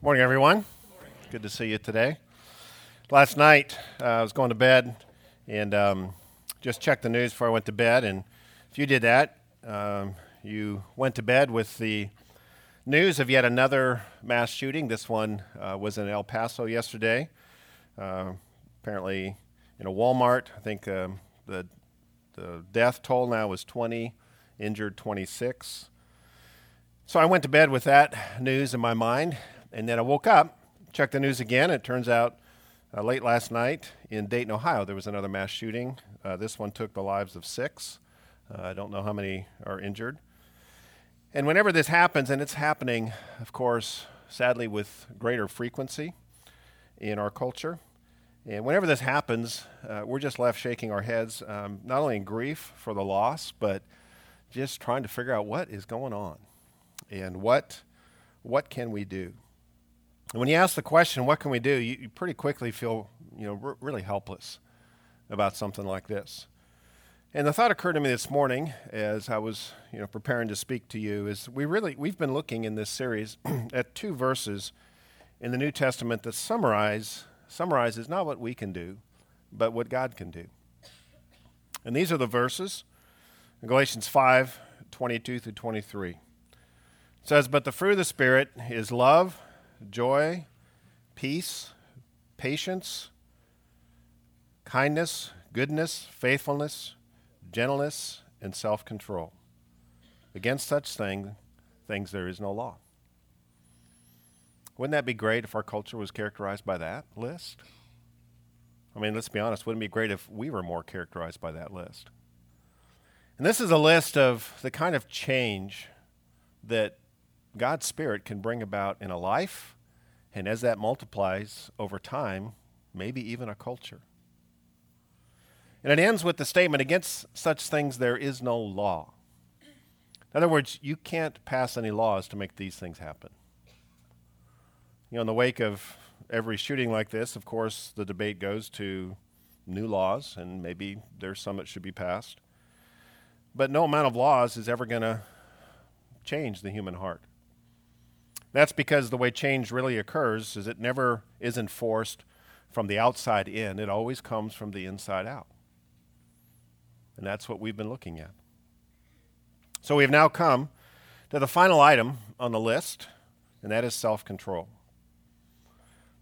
[0.00, 0.64] Morning, everyone.
[1.32, 2.18] Good to see you today.
[3.10, 4.94] Last night, uh, I was going to bed
[5.48, 6.14] and um,
[6.60, 8.04] just checked the news before I went to bed.
[8.04, 8.22] And
[8.70, 10.14] if you did that, um,
[10.44, 12.10] you went to bed with the
[12.86, 14.86] news of yet another mass shooting.
[14.86, 17.28] This one uh, was in El Paso yesterday.
[17.98, 18.34] Uh,
[18.80, 19.36] apparently,
[19.80, 20.44] in a Walmart.
[20.56, 21.18] I think um,
[21.48, 21.66] the
[22.34, 24.14] the death toll now is 20,
[24.60, 25.90] injured 26.
[27.04, 29.36] So I went to bed with that news in my mind.
[29.72, 30.58] And then I woke up,
[30.92, 31.70] checked the news again.
[31.70, 32.36] It turns out
[32.96, 35.98] uh, late last night in Dayton, Ohio, there was another mass shooting.
[36.24, 37.98] Uh, this one took the lives of six.
[38.50, 40.18] Uh, I don't know how many are injured.
[41.34, 46.14] And whenever this happens, and it's happening, of course, sadly, with greater frequency
[46.96, 47.78] in our culture,
[48.46, 52.24] and whenever this happens, uh, we're just left shaking our heads, um, not only in
[52.24, 53.82] grief for the loss, but
[54.50, 56.38] just trying to figure out what is going on
[57.10, 57.82] and what,
[58.42, 59.34] what can we do.
[60.32, 63.46] When you ask the question, what can we do, you, you pretty quickly feel you
[63.46, 64.58] know, r- really helpless
[65.30, 66.46] about something like this.
[67.32, 70.56] And the thought occurred to me this morning as I was you know, preparing to
[70.56, 73.38] speak to you is we really, we've been looking in this series
[73.72, 74.72] at two verses
[75.40, 78.98] in the New Testament that summarize, summarizes not what we can do,
[79.50, 80.44] but what God can do.
[81.86, 82.84] And these are the verses
[83.64, 84.60] Galatians 5
[84.90, 86.10] 22 through 23.
[86.10, 86.16] It
[87.24, 89.40] says, But the fruit of the Spirit is love
[89.90, 90.46] joy,
[91.14, 91.70] peace,
[92.36, 93.10] patience,
[94.64, 96.94] kindness, goodness, faithfulness,
[97.50, 99.32] gentleness, and self control.
[100.34, 101.36] Against such thing,
[101.86, 102.76] things there is no law.
[104.76, 107.58] Wouldn't that be great if our culture was characterized by that list?
[108.94, 111.50] I mean, let's be honest, wouldn't it be great if we were more characterized by
[111.52, 112.10] that list?
[113.36, 115.88] And this is a list of the kind of change
[116.64, 116.98] that
[117.58, 119.76] God's Spirit can bring about in a life,
[120.34, 122.52] and as that multiplies over time,
[122.94, 124.00] maybe even a culture.
[125.82, 129.12] And it ends with the statement against such things there is no law.
[129.60, 133.30] In other words, you can't pass any laws to make these things happen.
[135.10, 135.96] You know, in the wake of
[136.28, 139.16] every shooting like this, of course, the debate goes to
[139.66, 142.40] new laws, and maybe there's some that should be passed.
[143.54, 145.22] But no amount of laws is ever going to
[146.24, 147.22] change the human heart.
[148.52, 152.24] That's because the way change really occurs is it never is enforced
[152.70, 155.46] from the outside in, it always comes from the inside out.
[157.16, 158.30] And that's what we've been looking at.
[159.80, 160.68] So we have now come
[161.30, 163.08] to the final item on the list,
[163.62, 164.68] and that is self control.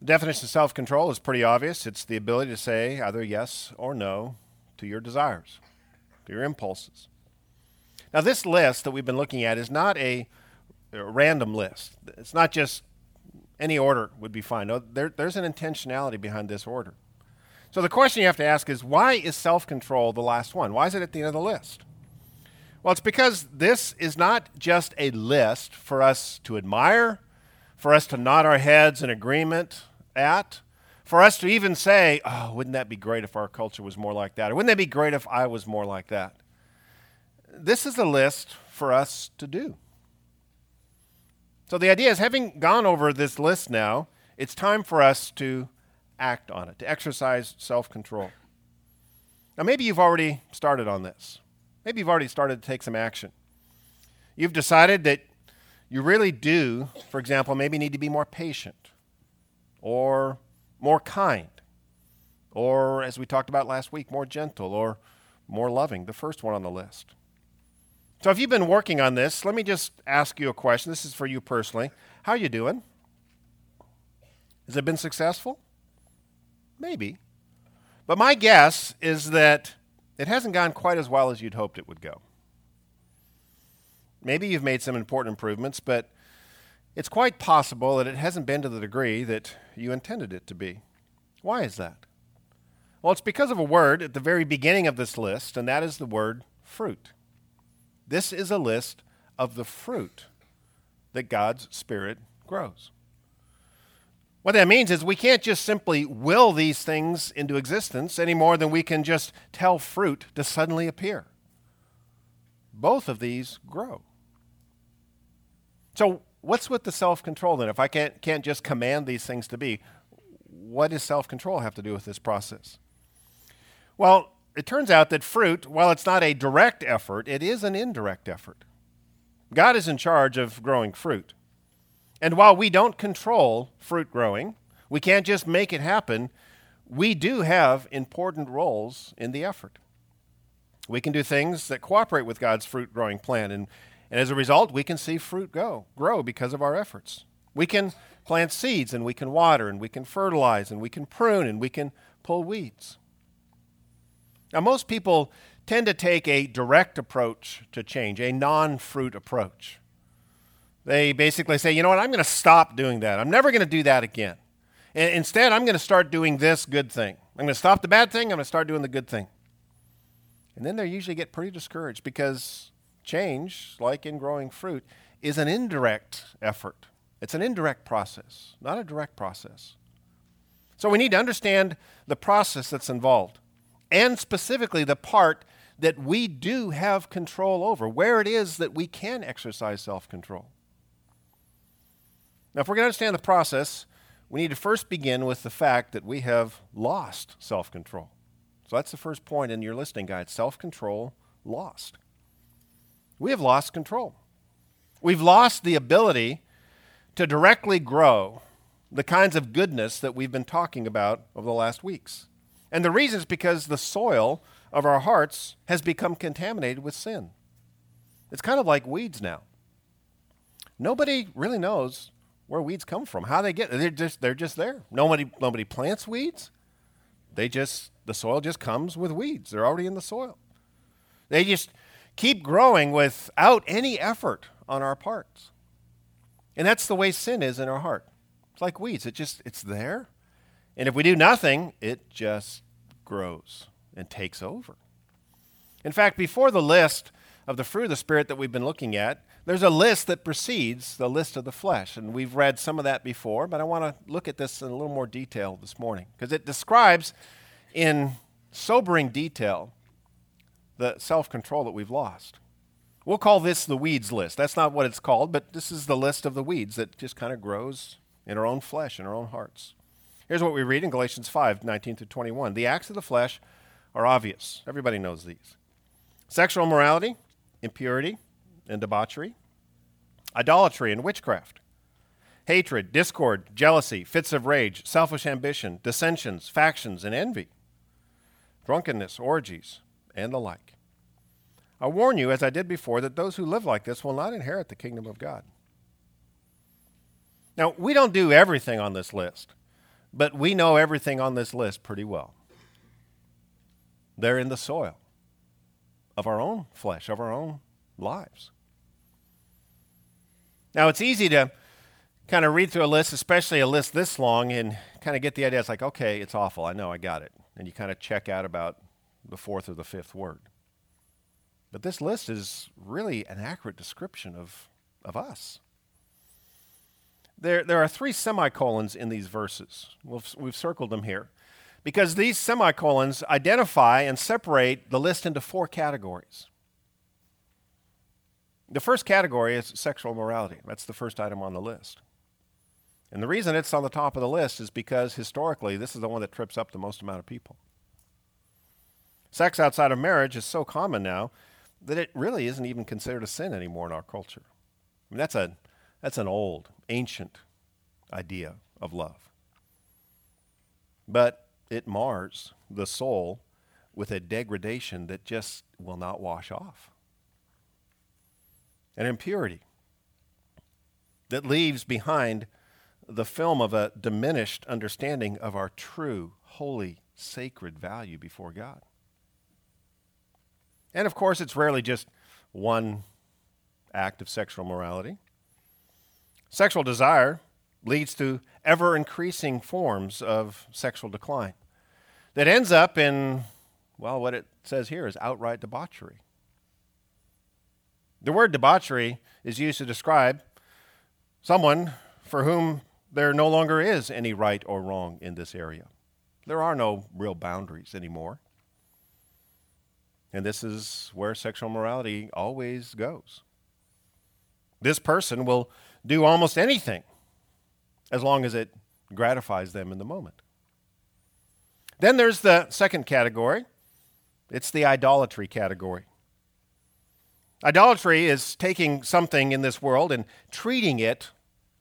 [0.01, 3.73] The definition of self control is pretty obvious it's the ability to say either yes
[3.77, 4.37] or no
[4.79, 5.59] to your desires,
[6.27, 7.09] to your impulses.
[8.13, 10.29] Now, this list that we've been looking at is not a
[10.93, 11.97] a random list.
[12.17, 12.83] It's not just
[13.59, 14.69] any order would be fine.
[14.69, 16.95] No, there, there's an intentionality behind this order.
[17.71, 20.73] So the question you have to ask is why is self control the last one?
[20.73, 21.83] Why is it at the end of the list?
[22.83, 27.21] Well, it's because this is not just a list for us to admire,
[27.77, 29.83] for us to nod our heads in agreement
[30.15, 30.61] at,
[31.05, 34.13] for us to even say, oh, wouldn't that be great if our culture was more
[34.13, 34.53] like that?
[34.53, 36.37] Or wouldn't that be great if I was more like that?
[37.53, 39.77] This is a list for us to do.
[41.67, 45.69] So the idea is having gone over this list now, it's time for us to
[46.19, 48.31] act on it, to exercise self control.
[49.59, 51.41] Now, maybe you've already started on this.
[51.85, 53.33] Maybe you've already started to take some action.
[54.37, 55.21] You've decided that
[55.89, 58.91] you really do, for example, maybe need to be more patient
[59.81, 60.39] or
[60.81, 61.49] more kind
[62.57, 64.97] or, as we talked about last week, more gentle or
[65.47, 67.15] more loving, the first one on the list.
[68.23, 70.91] So if you've been working on this, let me just ask you a question.
[70.91, 71.91] This is for you personally.
[72.23, 72.83] How are you doing?
[74.67, 75.61] Has it been successful?
[76.79, 77.19] Maybe.
[78.07, 79.75] But my guess is that
[80.19, 82.21] it hasn't gone quite as well as you'd hoped it would go.
[84.23, 86.11] Maybe you've made some important improvements, but
[86.97, 90.55] it's quite possible that it hasn't been to the degree that you intended it to
[90.55, 90.81] be.
[91.43, 92.07] Why is that?
[93.03, 95.85] Well, it's because of a word at the very beginning of this list, and that
[95.85, 97.13] is the word fruit.
[98.07, 99.03] This is a list
[99.39, 100.27] of the fruit
[101.13, 102.91] that God's Spirit grows.
[104.43, 108.57] What that means is we can't just simply will these things into existence any more
[108.57, 111.27] than we can just tell fruit to suddenly appear.
[112.73, 114.03] Both of these grow.
[115.97, 117.69] So, what's with the self control then?
[117.69, 119.81] If I can't, can't just command these things to be,
[120.45, 122.79] what does self control have to do with this process?
[123.99, 127.75] Well, it turns out that fruit, while it's not a direct effort, it is an
[127.75, 128.65] indirect effort.
[129.53, 131.35] God is in charge of growing fruit.
[132.23, 134.55] And while we don't control fruit growing,
[134.89, 136.31] we can't just make it happen,
[136.89, 139.79] we do have important roles in the effort.
[140.89, 143.67] We can do things that cooperate with God's fruit growing plan, and,
[144.11, 147.25] and as a result, we can see fruit go, grow because of our efforts.
[147.55, 147.93] We can
[148.25, 151.61] plant seeds, and we can water, and we can fertilize, and we can prune, and
[151.61, 151.93] we can
[152.23, 152.99] pull weeds.
[154.57, 155.31] Now, most people
[155.67, 159.81] tend to take a direct approach to change, a non fruit approach.
[160.87, 163.21] They basically say, you know what, I'm going to stop doing that.
[163.21, 164.37] I'm never going to do that again.
[164.95, 167.19] And instead, I'm going to start doing this good thing.
[167.37, 169.27] I'm going to stop the bad thing, I'm going to start doing the good thing.
[170.57, 172.71] And then they usually get pretty discouraged because
[173.05, 174.85] change, like in growing fruit,
[175.21, 176.87] is an indirect effort.
[177.21, 179.77] It's an indirect process, not a direct process.
[180.79, 181.77] So we need to understand
[182.07, 183.39] the process that's involved
[183.91, 185.45] and specifically the part
[185.79, 190.47] that we do have control over, where it is that we can exercise self control.
[192.55, 193.85] Now, if we're going to understand the process,
[194.29, 198.11] we need to first begin with the fact that we have lost self control.
[198.69, 201.99] So that's the first point in your listening guide self control lost.
[203.19, 204.15] We have lost control.
[205.01, 206.43] We've lost the ability
[207.15, 208.43] to directly grow
[208.91, 212.27] the kinds of goodness that we've been talking about over the last weeks.
[212.71, 214.43] And the reason is because the soil
[214.73, 217.31] of our hearts has become contaminated with sin.
[218.31, 219.43] It's kind of like weeds now.
[220.79, 222.11] Nobody really knows
[222.49, 224.83] where weeds come from, how they get they're just they're just there.
[224.91, 226.51] Nobody nobody plants weeds.
[227.35, 229.51] They just the soil just comes with weeds.
[229.51, 230.39] They're already in the soil.
[231.29, 231.71] They just
[232.17, 235.51] keep growing without any effort on our parts.
[236.57, 238.07] And that's the way sin is in our heart.
[238.53, 239.07] It's like weeds.
[239.07, 240.09] It just it's there.
[240.77, 242.63] And if we do nothing, it just
[243.05, 244.77] grows and takes over.
[245.85, 247.13] In fact, before the list
[247.47, 250.25] of the fruit of the Spirit that we've been looking at, there's a list that
[250.25, 251.97] precedes the list of the flesh.
[251.97, 254.69] And we've read some of that before, but I want to look at this in
[254.69, 257.15] a little more detail this morning because it describes
[257.73, 258.17] in
[258.51, 259.73] sobering detail
[260.79, 262.39] the self control that we've lost.
[263.05, 264.37] We'll call this the weeds list.
[264.37, 267.15] That's not what it's called, but this is the list of the weeds that just
[267.15, 269.75] kind of grows in our own flesh, in our own hearts.
[270.29, 272.55] Here's what we read in Galatians 5 19 to 21.
[272.55, 273.41] The acts of the flesh
[273.95, 274.63] are obvious.
[274.67, 275.57] Everybody knows these
[276.29, 277.17] sexual immorality,
[277.63, 278.19] impurity,
[278.69, 279.37] and debauchery,
[280.35, 281.61] idolatry and witchcraft,
[282.47, 287.49] hatred, discord, jealousy, fits of rage, selfish ambition, dissensions, factions, and envy,
[288.65, 289.81] drunkenness, orgies,
[290.15, 290.75] and the like.
[291.81, 294.33] I warn you, as I did before, that those who live like this will not
[294.33, 295.45] inherit the kingdom of God.
[297.57, 299.55] Now, we don't do everything on this list.
[300.17, 302.33] But we know everything on this list pretty well.
[304.17, 304.97] They're in the soil
[306.17, 307.61] of our own flesh, of our own
[307.99, 308.51] lives.
[310.75, 311.53] Now, it's easy to
[312.29, 315.35] kind of read through a list, especially a list this long, and kind of get
[315.35, 315.61] the idea.
[315.61, 316.65] It's like, okay, it's awful.
[316.65, 317.33] I know, I got it.
[317.55, 318.79] And you kind of check out about
[319.29, 320.41] the fourth or the fifth word.
[321.73, 324.71] But this list is really an accurate description of,
[325.05, 325.61] of us.
[327.39, 329.91] There, there are three semicolons in these verses.
[330.05, 331.29] We've, we've circled them here
[331.85, 336.47] because these semicolons identify and separate the list into four categories.
[338.69, 340.57] The first category is sexual morality.
[340.67, 342.01] That's the first item on the list.
[343.13, 346.01] And the reason it's on the top of the list is because historically, this is
[346.01, 347.57] the one that trips up the most amount of people.
[349.31, 351.31] Sex outside of marriage is so common now
[351.81, 354.43] that it really isn't even considered a sin anymore in our culture.
[354.45, 355.57] I mean, that's, a,
[356.01, 357.39] that's an old, ancient
[358.13, 359.29] idea of love.
[361.09, 363.41] But it mars the soul
[363.95, 366.91] with a degradation that just will not wash off.
[368.97, 369.61] An impurity
[371.29, 372.47] that leaves behind
[373.09, 378.83] the film of a diminished understanding of our true, holy, sacred value before God.
[380.93, 382.09] And of course, it's rarely just
[382.53, 383.05] one
[383.93, 385.19] act of sexual morality.
[386.51, 387.41] Sexual desire
[387.85, 391.55] leads to ever increasing forms of sexual decline
[392.35, 393.45] that ends up in,
[393.99, 396.21] well, what it says here is outright debauchery.
[398.21, 400.43] The word debauchery is used to describe
[401.43, 405.87] someone for whom there no longer is any right or wrong in this area.
[406.47, 408.41] There are no real boundaries anymore.
[410.33, 413.43] And this is where sexual morality always goes.
[414.81, 415.71] This person will
[416.07, 417.03] do almost anything
[418.11, 418.71] as long as it
[419.15, 420.43] gratifies them in the moment.
[421.99, 423.65] Then there's the second category
[424.51, 426.05] it's the idolatry category.
[427.65, 431.31] Idolatry is taking something in this world and treating it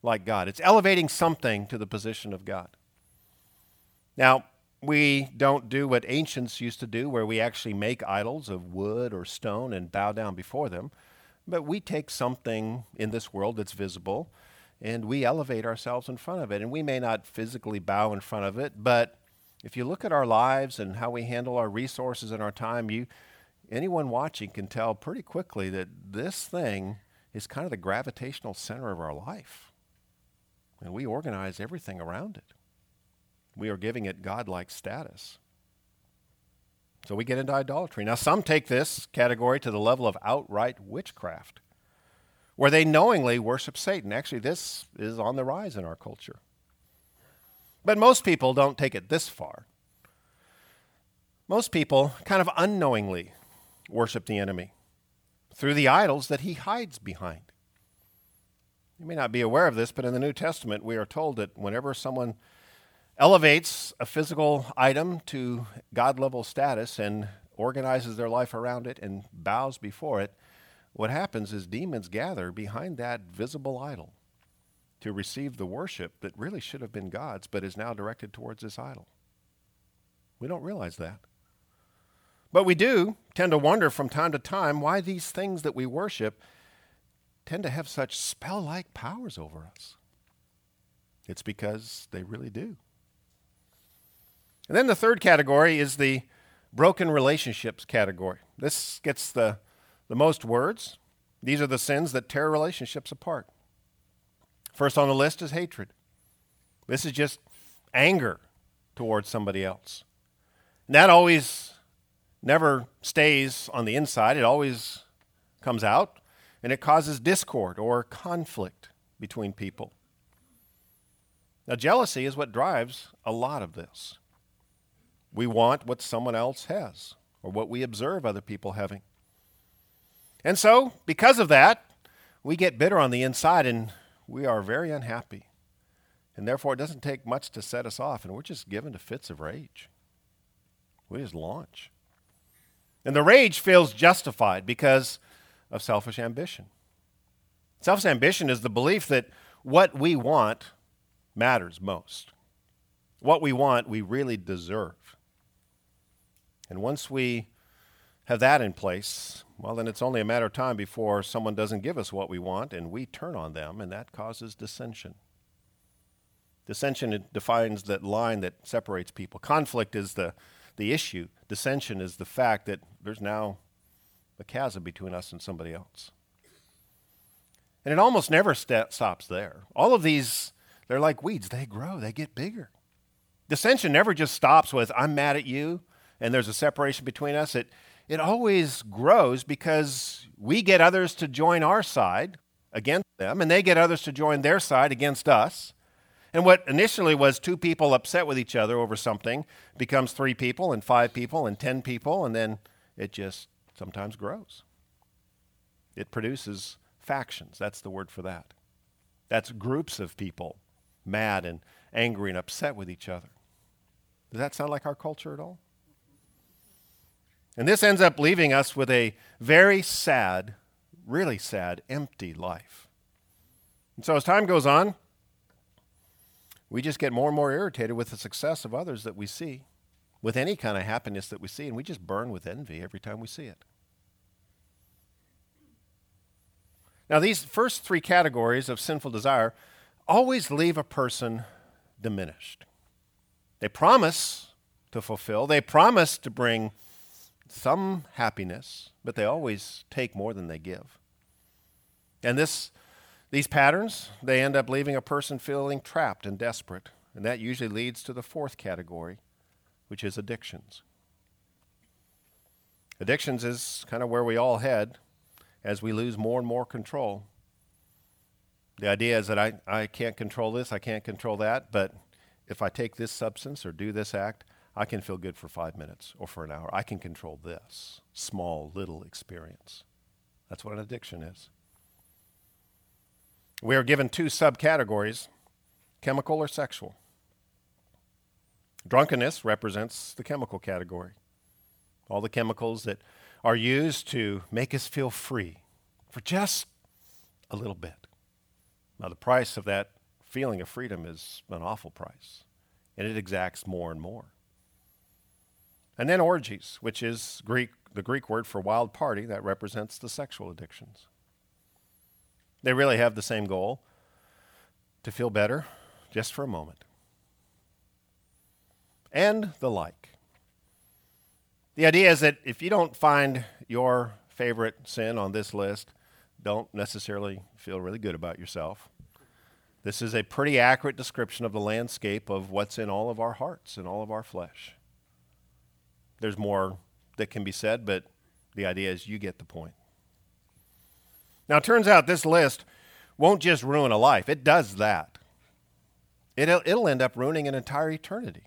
[0.02, 0.48] like God.
[0.48, 2.68] It's elevating something to the position of God.
[4.16, 4.46] Now,
[4.82, 9.12] we don't do what ancients used to do, where we actually make idols of wood
[9.12, 10.90] or stone and bow down before them,
[11.46, 14.30] but we take something in this world that's visible
[14.80, 16.60] and we elevate ourselves in front of it.
[16.60, 19.18] And we may not physically bow in front of it, but
[19.64, 22.90] if you look at our lives and how we handle our resources and our time,
[22.90, 23.06] you
[23.70, 26.98] anyone watching can tell pretty quickly that this thing
[27.32, 29.72] is kind of the gravitational center of our life.
[30.80, 32.52] And we organize everything around it.
[33.56, 35.38] We are giving it godlike status.
[37.06, 38.04] So we get into idolatry.
[38.04, 41.60] Now, some take this category to the level of outright witchcraft,
[42.56, 44.12] where they knowingly worship Satan.
[44.12, 46.40] Actually, this is on the rise in our culture.
[47.84, 49.66] But most people don't take it this far.
[51.46, 53.30] Most people kind of unknowingly
[53.88, 54.72] worship the enemy
[55.54, 57.52] through the idols that he hides behind.
[58.98, 61.36] You may not be aware of this, but in the New Testament, we are told
[61.36, 62.34] that whenever someone
[63.18, 69.24] elevates a physical item to God level status and organizes their life around it and
[69.32, 70.34] bows before it,
[70.92, 74.12] what happens is demons gather behind that visible idol
[75.00, 78.62] to receive the worship that really should have been God's but is now directed towards
[78.62, 79.06] this idol.
[80.38, 81.20] We don't realize that.
[82.52, 85.86] But we do tend to wonder from time to time why these things that we
[85.86, 86.40] worship
[87.44, 89.96] tend to have such spell like powers over us.
[91.28, 92.76] It's because they really do.
[94.68, 96.22] And then the third category is the
[96.72, 98.38] broken relationships category.
[98.58, 99.58] This gets the,
[100.08, 100.98] the most words.
[101.42, 103.46] These are the sins that tear relationships apart.
[104.74, 105.88] First on the list is hatred.
[106.86, 107.40] This is just
[107.94, 108.40] anger
[108.94, 110.04] towards somebody else.
[110.86, 111.74] And that always
[112.42, 115.00] never stays on the inside, it always
[115.60, 116.20] comes out,
[116.62, 119.92] and it causes discord or conflict between people.
[121.66, 124.18] Now, jealousy is what drives a lot of this.
[125.36, 129.02] We want what someone else has or what we observe other people having.
[130.42, 131.84] And so, because of that,
[132.42, 133.92] we get bitter on the inside and
[134.26, 135.44] we are very unhappy.
[136.36, 138.98] And therefore, it doesn't take much to set us off, and we're just given to
[138.98, 139.88] fits of rage.
[141.08, 141.90] We just launch.
[143.04, 145.18] And the rage feels justified because
[145.70, 146.66] of selfish ambition.
[147.80, 149.28] Selfish ambition is the belief that
[149.62, 150.72] what we want
[151.34, 152.32] matters most.
[153.20, 155.05] What we want, we really deserve.
[156.68, 157.48] And once we
[158.24, 161.82] have that in place, well, then it's only a matter of time before someone doesn't
[161.82, 165.14] give us what we want and we turn on them, and that causes dissension.
[166.66, 169.38] Dissension defines that line that separates people.
[169.38, 170.34] Conflict is the
[170.76, 171.28] the issue.
[171.48, 173.58] Dissension is the fact that there's now
[174.38, 176.10] a chasm between us and somebody else.
[177.84, 179.62] And it almost never st- stops there.
[179.74, 180.52] All of these,
[180.88, 182.70] they're like weeds, they grow, they get bigger.
[183.48, 185.80] Dissension never just stops with, I'm mad at you,
[186.20, 187.54] and there's a separation between us.
[187.54, 187.68] It,
[188.08, 192.38] it always grows because we get others to join our side
[192.72, 195.72] against them, and they get others to join their side against us.
[196.32, 199.46] And what initially was two people upset with each other over something
[199.78, 202.58] becomes three people and five people and ten people, and then
[202.96, 204.62] it just sometimes grows.
[205.94, 207.58] It produces factions.
[207.58, 208.52] That's the word for that.
[209.28, 210.56] That's groups of people
[211.06, 211.60] mad and
[211.92, 213.28] angry and upset with each other.
[214.30, 215.58] Does that sound like our culture at all?
[217.56, 220.54] And this ends up leaving us with a very sad,
[221.06, 222.88] really sad, empty life.
[223.96, 224.94] And so as time goes on,
[226.68, 229.62] we just get more and more irritated with the success of others that we see,
[230.20, 233.00] with any kind of happiness that we see, and we just burn with envy every
[233.00, 233.64] time we see it.
[237.08, 239.54] Now, these first three categories of sinful desire
[240.08, 241.44] always leave a person
[242.00, 242.64] diminished.
[243.60, 244.48] They promise
[244.90, 246.72] to fulfill, they promise to bring
[247.48, 250.98] some happiness, but they always take more than they give.
[252.22, 252.70] And this
[253.30, 257.68] these patterns, they end up leaving a person feeling trapped and desperate, and that usually
[257.68, 259.18] leads to the fourth category,
[259.88, 260.82] which is addictions.
[263.00, 264.98] Addictions is kind of where we all head
[265.64, 267.24] as we lose more and more control.
[268.78, 271.94] The idea is that I, I can't control this, I can't control that, but
[272.46, 274.44] if I take this substance or do this act,
[274.76, 276.68] I can feel good for five minutes or for an hour.
[276.72, 279.84] I can control this small, little experience.
[280.50, 281.48] That's what an addiction is.
[283.62, 285.28] We are given two subcategories
[286.02, 286.94] chemical or sexual.
[288.86, 291.12] Drunkenness represents the chemical category.
[292.08, 292.98] All the chemicals that
[293.42, 295.58] are used to make us feel free
[296.10, 296.66] for just
[297.50, 298.06] a little bit.
[299.00, 299.90] Now, the price of that
[300.24, 302.44] feeling of freedom is an awful price,
[302.96, 304.26] and it exacts more and more.
[305.98, 310.08] And then orgies, which is Greek, the Greek word for wild party that represents the
[310.08, 311.06] sexual addictions.
[312.62, 313.80] They really have the same goal
[315.02, 315.66] to feel better
[316.10, 316.84] just for a moment.
[319.12, 320.10] And the like.
[321.76, 325.92] The idea is that if you don't find your favorite sin on this list,
[326.42, 328.88] don't necessarily feel really good about yourself.
[329.82, 333.34] This is a pretty accurate description of the landscape of what's in all of our
[333.34, 334.75] hearts and all of our flesh.
[336.20, 336.78] There's more
[337.16, 338.04] that can be said, but
[338.54, 339.74] the idea is you get the point.
[341.48, 342.64] Now, it turns out this list
[343.18, 345.18] won't just ruin a life, it does that.
[346.36, 348.44] It'll, it'll end up ruining an entire eternity.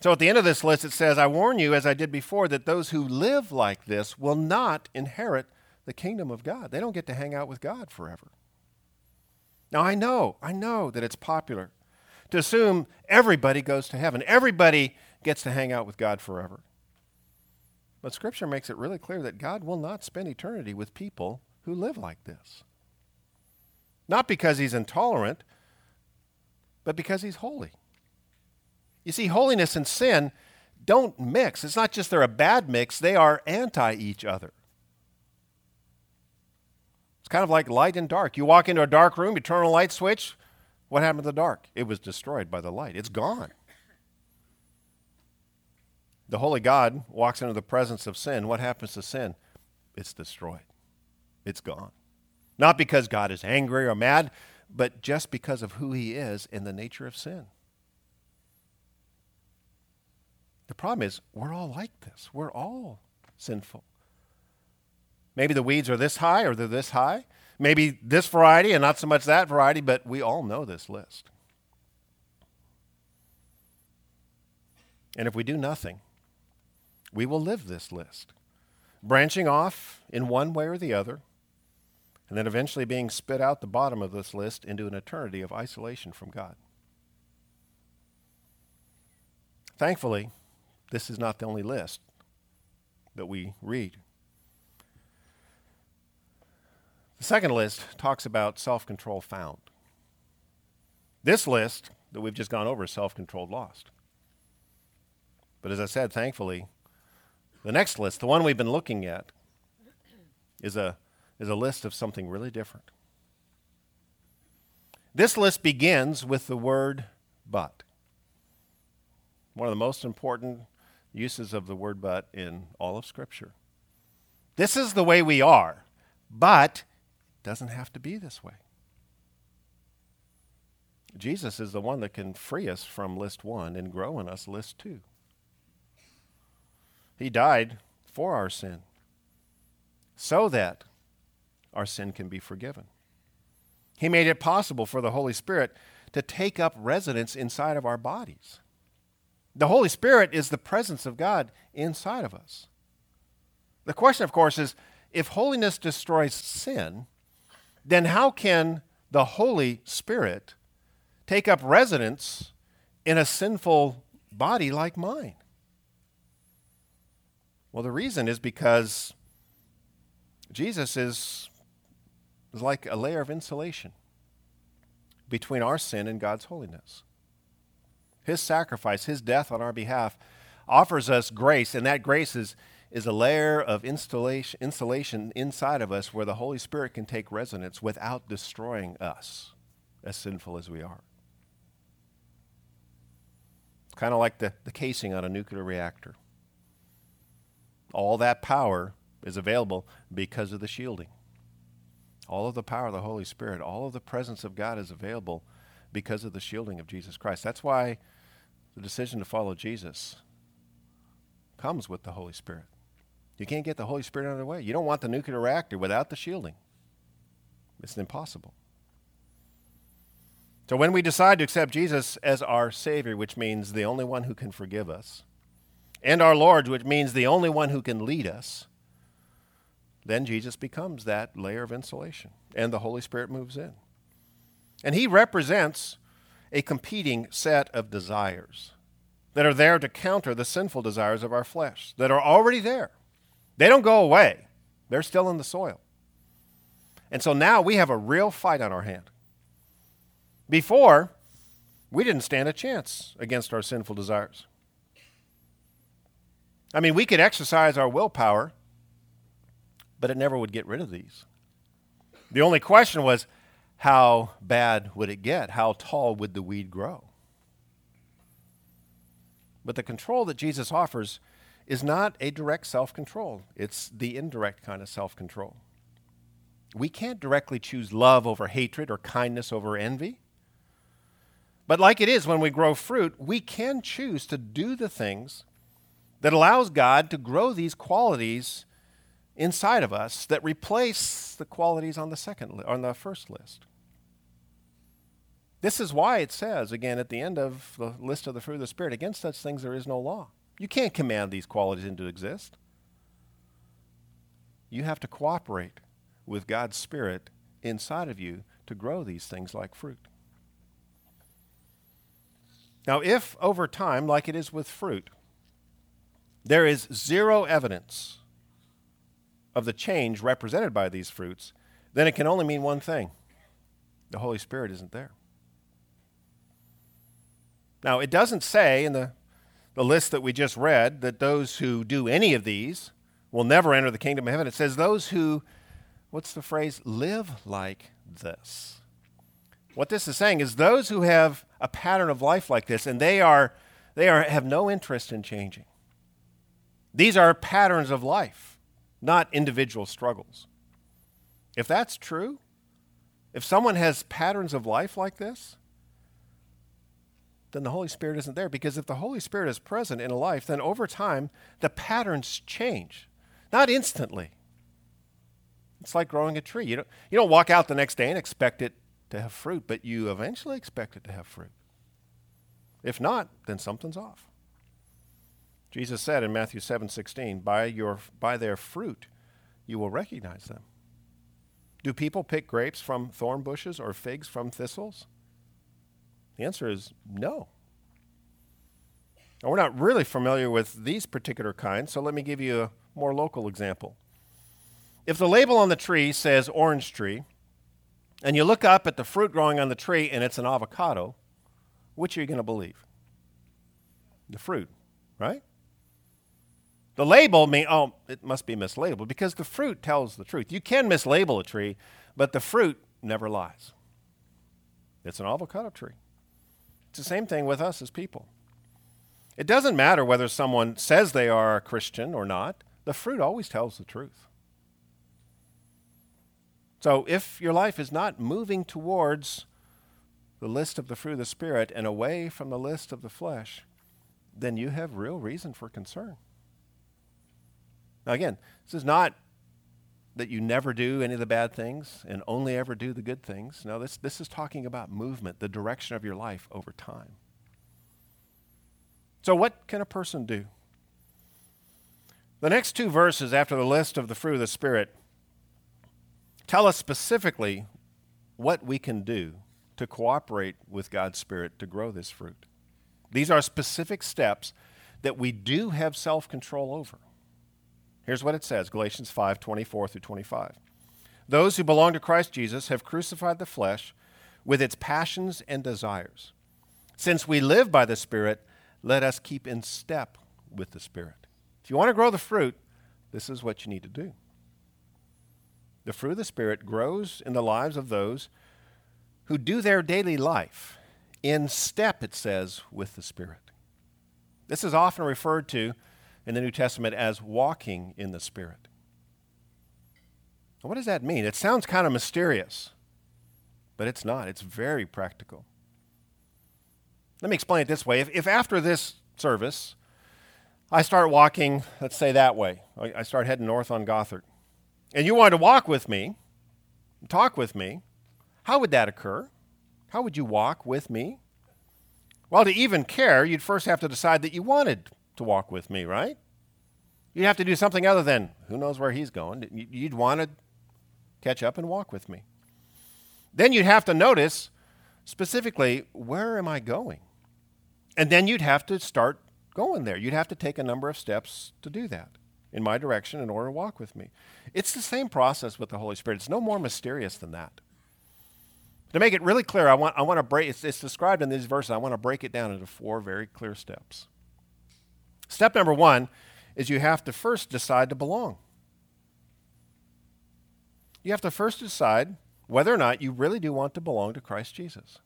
[0.00, 2.12] So at the end of this list, it says, I warn you, as I did
[2.12, 5.46] before, that those who live like this will not inherit
[5.86, 6.70] the kingdom of God.
[6.70, 8.28] They don't get to hang out with God forever.
[9.72, 11.70] Now, I know, I know that it's popular
[12.30, 14.96] to assume everybody goes to heaven, everybody
[15.28, 16.60] gets to hang out with God forever.
[18.00, 21.74] But Scripture makes it really clear that God will not spend eternity with people who
[21.74, 22.64] live like this.
[24.08, 25.44] Not because He's intolerant,
[26.82, 27.72] but because He's holy.
[29.04, 30.32] You see, holiness and sin
[30.82, 31.62] don't mix.
[31.62, 34.54] It's not just they're a bad mix, they are anti each other.
[37.20, 38.38] It's kind of like light and dark.
[38.38, 40.38] You walk into a dark room, you turn on a light switch.
[40.88, 41.68] What happened to the dark?
[41.74, 42.96] It was destroyed by the light.
[42.96, 43.52] It's gone.
[46.28, 48.48] The holy God walks into the presence of sin.
[48.48, 49.34] What happens to sin?
[49.96, 50.60] It's destroyed.
[51.44, 51.92] It's gone.
[52.58, 54.30] Not because God is angry or mad,
[54.68, 57.46] but just because of who he is in the nature of sin.
[60.66, 62.28] The problem is, we're all like this.
[62.32, 63.00] We're all
[63.38, 63.84] sinful.
[65.34, 67.24] Maybe the weeds are this high or they're this high.
[67.58, 71.30] Maybe this variety and not so much that variety, but we all know this list.
[75.16, 76.00] And if we do nothing,
[77.12, 78.32] we will live this list,
[79.02, 81.20] branching off in one way or the other,
[82.28, 85.52] and then eventually being spit out the bottom of this list into an eternity of
[85.52, 86.56] isolation from God.
[89.78, 90.30] Thankfully,
[90.90, 92.00] this is not the only list
[93.14, 93.96] that we read.
[97.18, 99.58] The second list talks about self control found.
[101.24, 103.90] This list that we've just gone over is self controlled lost.
[105.62, 106.66] But as I said, thankfully,
[107.64, 109.32] the next list, the one we've been looking at,
[110.62, 110.96] is a,
[111.38, 112.90] is a list of something really different.
[115.14, 117.04] This list begins with the word
[117.48, 117.82] but.
[119.54, 120.60] One of the most important
[121.12, 123.52] uses of the word but in all of Scripture.
[124.56, 125.84] This is the way we are,
[126.30, 126.84] but
[127.36, 128.54] it doesn't have to be this way.
[131.16, 134.46] Jesus is the one that can free us from list one and grow in us
[134.46, 135.00] list two.
[137.18, 137.78] He died
[138.12, 138.80] for our sin
[140.16, 140.84] so that
[141.74, 142.84] our sin can be forgiven.
[143.98, 145.76] He made it possible for the Holy Spirit
[146.12, 148.60] to take up residence inside of our bodies.
[149.54, 152.68] The Holy Spirit is the presence of God inside of us.
[153.84, 154.74] The question, of course, is
[155.12, 157.06] if holiness destroys sin,
[157.84, 160.54] then how can the Holy Spirit
[161.26, 162.52] take up residence
[163.04, 165.34] in a sinful body like mine?
[167.72, 169.12] Well, the reason is because
[170.50, 171.50] Jesus is,
[172.54, 173.92] is like a layer of insulation
[175.28, 177.02] between our sin and God's holiness.
[178.24, 180.18] His sacrifice, His death on our behalf,
[180.66, 182.56] offers us grace, and that grace is
[182.90, 187.82] is a layer of insulation inside of us where the Holy Spirit can take residence
[187.82, 189.52] without destroying us,
[190.02, 191.00] as sinful as we are.
[193.86, 196.14] It's kind of like the, the casing on a nuclear reactor.
[197.92, 201.08] All that power is available because of the shielding.
[202.28, 204.90] All of the power of the Holy Spirit, all of the presence of God is
[204.90, 205.42] available
[205.92, 207.42] because of the shielding of Jesus Christ.
[207.42, 207.98] That's why
[208.74, 210.16] the decision to follow Jesus
[211.56, 212.64] comes with the Holy Spirit.
[213.38, 214.60] You can't get the Holy Spirit out of the way.
[214.60, 216.54] You don't want the nuclear reactor without the shielding.
[217.82, 218.52] It's impossible.
[220.68, 224.24] So when we decide to accept Jesus as our Savior, which means the only one
[224.24, 225.22] who can forgive us,
[226.02, 228.66] and our Lord, which means the only one who can lead us,
[230.04, 233.72] then Jesus becomes that layer of insulation, and the Holy Spirit moves in.
[234.82, 235.98] And He represents
[236.52, 238.72] a competing set of desires
[239.34, 242.90] that are there to counter the sinful desires of our flesh, that are already there.
[243.56, 244.46] They don't go away,
[244.88, 245.80] they're still in the soil.
[247.10, 249.10] And so now we have a real fight on our hand.
[250.50, 251.12] Before,
[251.90, 254.47] we didn't stand a chance against our sinful desires.
[256.74, 258.52] I mean, we could exercise our willpower,
[260.00, 261.24] but it never would get rid of these.
[262.30, 263.26] The only question was
[263.78, 265.50] how bad would it get?
[265.50, 267.04] How tall would the weed grow?
[269.64, 271.20] But the control that Jesus offers
[271.66, 275.56] is not a direct self control, it's the indirect kind of self control.
[276.74, 280.20] We can't directly choose love over hatred or kindness over envy.
[281.66, 285.44] But like it is when we grow fruit, we can choose to do the things
[286.20, 288.64] that allows God to grow these qualities
[289.36, 293.66] inside of us that replace the qualities on the second li- on the first list.
[295.60, 298.54] This is why it says again at the end of the list of the fruit
[298.54, 300.28] of the spirit against such things there is no law.
[300.58, 302.56] You can't command these qualities into exist.
[304.70, 305.80] You have to cooperate
[306.26, 307.30] with God's spirit
[307.62, 310.08] inside of you to grow these things like fruit.
[312.86, 315.10] Now, if over time, like it is with fruit,
[316.44, 318.18] there is zero evidence
[319.54, 321.52] of the change represented by these fruits,
[321.94, 323.10] then it can only mean one thing
[324.10, 325.10] the Holy Spirit isn't there.
[327.84, 329.12] Now, it doesn't say in the,
[329.74, 332.90] the list that we just read that those who do any of these
[333.30, 334.46] will never enter the kingdom of heaven.
[334.46, 335.42] It says those who,
[336.10, 338.80] what's the phrase, live like this.
[339.74, 343.00] What this is saying is those who have a pattern of life like this and
[343.00, 343.54] they are
[343.94, 345.64] they are have no interest in changing.
[346.94, 348.58] These are patterns of life,
[349.00, 350.46] not individual struggles.
[351.56, 352.38] If that's true,
[353.32, 355.56] if someone has patterns of life like this,
[357.52, 358.48] then the Holy Spirit isn't there.
[358.48, 362.42] Because if the Holy Spirit is present in a life, then over time, the patterns
[362.46, 363.08] change.
[363.52, 364.30] Not instantly.
[365.80, 366.66] It's like growing a tree.
[366.66, 368.74] You don't, you don't walk out the next day and expect it
[369.10, 371.52] to have fruit, but you eventually expect it to have fruit.
[372.82, 374.28] If not, then something's off.
[375.70, 379.06] Jesus said in Matthew 7 16, by, your, by their fruit
[379.66, 380.62] you will recognize them.
[381.84, 385.06] Do people pick grapes from thorn bushes or figs from thistles?
[386.36, 387.48] The answer is no.
[389.42, 392.70] Now, we're not really familiar with these particular kinds, so let me give you a
[392.96, 393.96] more local example.
[395.06, 397.22] If the label on the tree says orange tree,
[398.22, 401.14] and you look up at the fruit growing on the tree and it's an avocado,
[401.94, 402.84] which are you going to believe?
[404.28, 404.68] The fruit,
[405.18, 405.42] right?
[406.98, 410.50] The label mean oh, it must be mislabeled because the fruit tells the truth.
[410.50, 411.76] You can mislabel a tree,
[412.16, 413.70] but the fruit never lies.
[415.04, 415.92] It's an avocado tree.
[416.90, 418.26] It's the same thing with us as people.
[419.36, 423.48] It doesn't matter whether someone says they are a Christian or not, the fruit always
[423.48, 424.26] tells the truth.
[426.80, 429.46] So if your life is not moving towards
[430.40, 433.08] the list of the fruit of the Spirit and away from the list of the
[433.08, 433.62] flesh,
[434.36, 436.16] then you have real reason for concern.
[438.08, 439.12] Now, again, this is not
[440.16, 443.22] that you never do any of the bad things and only ever do the good
[443.22, 443.64] things.
[443.66, 447.16] No, this, this is talking about movement, the direction of your life over time.
[449.20, 450.46] So, what can a person do?
[452.40, 454.94] The next two verses after the list of the fruit of the Spirit
[456.46, 457.66] tell us specifically
[458.36, 459.34] what we can do
[459.76, 462.46] to cooperate with God's Spirit to grow this fruit.
[463.12, 464.54] These are specific steps
[465.02, 466.98] that we do have self control over.
[468.08, 470.54] Here's what it says Galatians 5 24 through 25.
[471.28, 473.94] Those who belong to Christ Jesus have crucified the flesh
[474.46, 476.32] with its passions and desires.
[476.96, 478.40] Since we live by the Spirit,
[478.82, 480.16] let us keep in step
[480.50, 481.26] with the Spirit.
[481.62, 482.54] If you want to grow the fruit,
[483.12, 484.14] this is what you need to do.
[485.84, 488.30] The fruit of the Spirit grows in the lives of those
[489.24, 490.78] who do their daily life
[491.22, 493.50] in step, it says, with the Spirit.
[494.46, 495.74] This is often referred to
[496.28, 498.68] in the New Testament as walking in the Spirit.
[500.60, 501.24] What does that mean?
[501.24, 502.72] It sounds kind of mysterious,
[503.78, 504.28] but it's not.
[504.28, 505.46] It's very practical.
[507.22, 508.00] Let me explain it this way.
[508.00, 509.74] If, if after this service,
[510.70, 514.22] I start walking, let's say that way, I, start heading north on Gothard,
[514.92, 516.14] and you wanted to walk with me,
[517.08, 517.80] talk with me,
[518.42, 519.30] how would that occur?
[519.88, 521.20] How would you walk with me?
[522.28, 525.70] Well, to even care, you'd first have to decide that you wanted to walk with
[525.70, 526.16] me, right?
[527.14, 529.48] You'd have to do something other than, who knows where he's going.
[529.52, 530.28] You'd want to
[531.20, 532.22] catch up and walk with me.
[533.34, 534.50] Then you'd have to notice
[535.04, 537.00] specifically, where am I going?
[537.96, 539.20] And then you'd have to start
[539.54, 539.96] going there.
[539.96, 542.10] You'd have to take a number of steps to do that.
[542.52, 544.10] in my direction in order to walk with me.
[544.54, 546.16] It's the same process with the Holy Spirit.
[546.16, 547.60] It's no more mysterious than that.
[548.94, 551.28] To make it really clear, I want, I want to break, it's, it's described in
[551.28, 554.06] these verses, I want to break it down into four very clear steps.
[555.28, 556.08] Step number one
[556.56, 558.36] is you have to first decide to belong.
[561.02, 564.20] You have to first decide whether or not you really do want to belong to
[564.20, 564.98] Christ Jesus.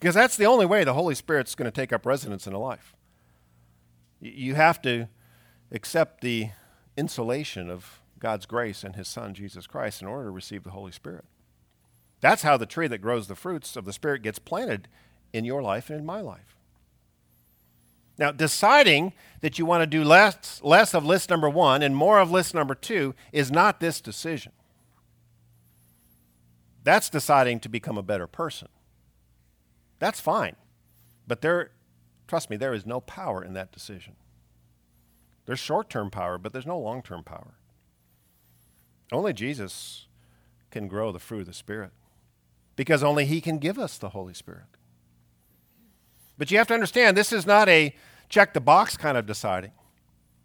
[0.00, 2.58] Because that's the only way the Holy Spirit's going to take up residence in a
[2.58, 2.94] life.
[4.20, 5.08] You have to
[5.70, 6.50] accept the
[6.96, 10.92] insulation of God's grace and His Son, Jesus Christ, in order to receive the Holy
[10.92, 11.24] Spirit.
[12.20, 14.88] That's how the tree that grows the fruits of the Spirit gets planted
[15.32, 16.57] in your life and in my life.
[18.18, 22.18] Now, deciding that you want to do less, less of list number one and more
[22.18, 24.52] of list number two is not this decision.
[26.82, 28.68] That's deciding to become a better person.
[30.00, 30.56] That's fine.
[31.26, 31.70] But there,
[32.26, 34.14] trust me, there is no power in that decision.
[35.46, 37.54] There's short term power, but there's no long term power.
[39.12, 40.06] Only Jesus
[40.70, 41.90] can grow the fruit of the Spirit
[42.74, 44.66] because only He can give us the Holy Spirit.
[46.36, 47.94] But you have to understand, this is not a
[48.28, 49.72] check the box kind of deciding.